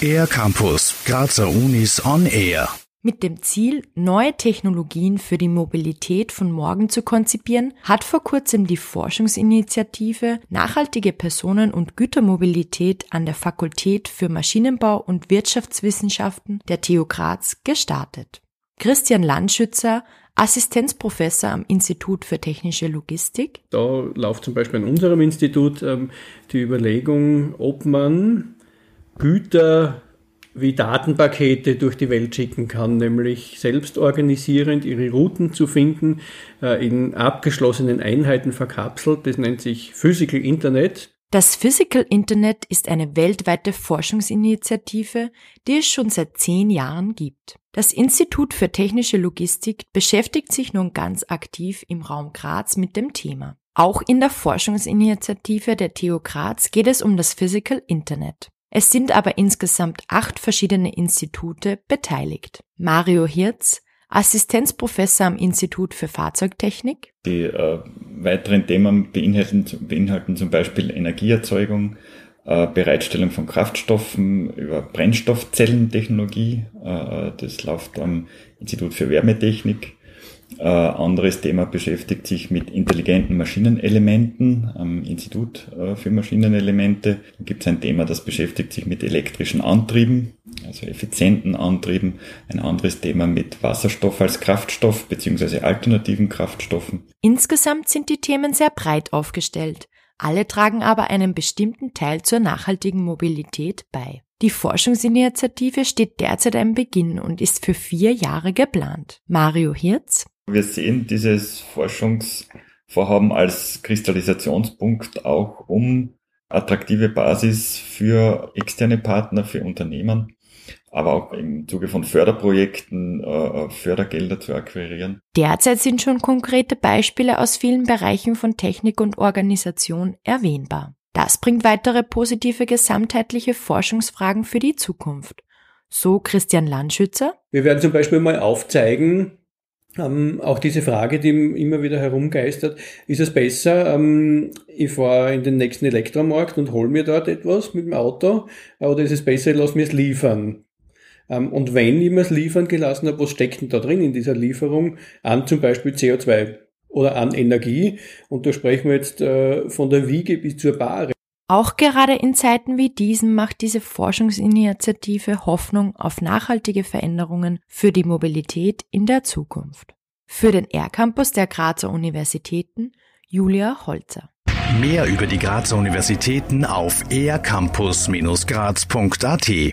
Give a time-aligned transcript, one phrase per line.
[0.00, 2.68] Air Campus, Grazer Unis on Air.
[3.02, 8.66] Mit dem Ziel, neue Technologien für die Mobilität von morgen zu konzipieren, hat vor kurzem
[8.66, 17.04] die Forschungsinitiative Nachhaltige Personen- und Gütermobilität an der Fakultät für Maschinenbau und Wirtschaftswissenschaften der TU
[17.04, 18.42] Graz gestartet.
[18.78, 20.04] Christian Landschützer,
[20.34, 23.60] Assistenzprofessor am Institut für technische Logistik.
[23.70, 26.10] Da läuft zum Beispiel an unserem Institut ähm,
[26.52, 28.54] die Überlegung, ob man
[29.18, 30.02] Güter
[30.52, 36.20] wie Datenpakete durch die Welt schicken kann, nämlich selbstorganisierend ihre Routen zu finden,
[36.62, 39.20] äh, in abgeschlossenen Einheiten verkapselt.
[39.26, 41.15] Das nennt sich Physical Internet.
[41.30, 45.32] Das Physical Internet ist eine weltweite Forschungsinitiative,
[45.66, 47.58] die es schon seit zehn Jahren gibt.
[47.72, 53.12] Das Institut für technische Logistik beschäftigt sich nun ganz aktiv im Raum Graz mit dem
[53.12, 53.58] Thema.
[53.74, 58.48] Auch in der Forschungsinitiative der TU Graz geht es um das Physical Internet.
[58.70, 62.62] Es sind aber insgesamt acht verschiedene Institute beteiligt.
[62.76, 63.82] Mario Hirz,
[64.16, 67.12] Assistenzprofessor am Institut für Fahrzeugtechnik.
[67.26, 67.80] Die äh,
[68.18, 71.96] weiteren Themen beinhalten, beinhalten zum Beispiel Energieerzeugung,
[72.46, 76.64] äh, Bereitstellung von Kraftstoffen über Brennstoffzellentechnologie.
[76.82, 79.96] Äh, das läuft am Institut für Wärmetechnik.
[80.58, 87.18] Äh, anderes Thema beschäftigt sich mit intelligenten Maschinenelementen am Institut äh, für Maschinenelemente.
[87.38, 90.32] Da gibt es ein Thema, das beschäftigt sich mit elektrischen Antrieben,
[90.66, 92.20] also effizienten Antrieben.
[92.48, 97.04] Ein anderes Thema mit Wasserstoff als Kraftstoff beziehungsweise alternativen Kraftstoffen.
[97.20, 99.88] Insgesamt sind die Themen sehr breit aufgestellt.
[100.18, 104.22] Alle tragen aber einen bestimmten Teil zur nachhaltigen Mobilität bei.
[104.42, 109.22] Die Forschungsinitiative steht derzeit am Beginn und ist für vier Jahre geplant.
[109.26, 116.14] Mario Hirz, wir sehen dieses Forschungsvorhaben als Kristallisationspunkt auch, um
[116.48, 120.35] attraktive Basis für externe Partner, für Unternehmen,
[120.90, 125.20] aber auch im Zuge von Förderprojekten äh, Fördergelder zu akquirieren.
[125.36, 130.94] Derzeit sind schon konkrete Beispiele aus vielen Bereichen von Technik und Organisation erwähnbar.
[131.12, 135.42] Das bringt weitere positive gesamtheitliche Forschungsfragen für die Zukunft.
[135.88, 137.34] So Christian Landschützer.
[137.50, 139.38] Wir werden zum Beispiel mal aufzeigen,
[139.98, 145.42] ähm, auch diese Frage, die immer wieder herumgeistert, ist es besser, ähm, ich fahre in
[145.42, 148.46] den nächsten Elektromarkt und hole mir dort etwas mit dem Auto,
[148.78, 150.65] oder ist es besser, ich lasse mir es liefern?
[151.28, 154.12] Ähm, und wenn ich mir es liefern gelassen habe, was steckt denn da drin in
[154.12, 156.56] dieser Lieferung an zum Beispiel CO2
[156.88, 157.98] oder an Energie?
[158.28, 161.12] Und da sprechen wir jetzt äh, von der Wiege bis zur Bahre.
[161.48, 168.02] Auch gerade in Zeiten wie diesen macht diese Forschungsinitiative Hoffnung auf nachhaltige Veränderungen für die
[168.02, 169.94] Mobilität in der Zukunft.
[170.26, 172.90] Für den R-Campus der Grazer Universitäten
[173.28, 174.30] Julia Holzer.
[174.80, 179.72] Mehr über die Grazer Universitäten auf ercampus-graz.at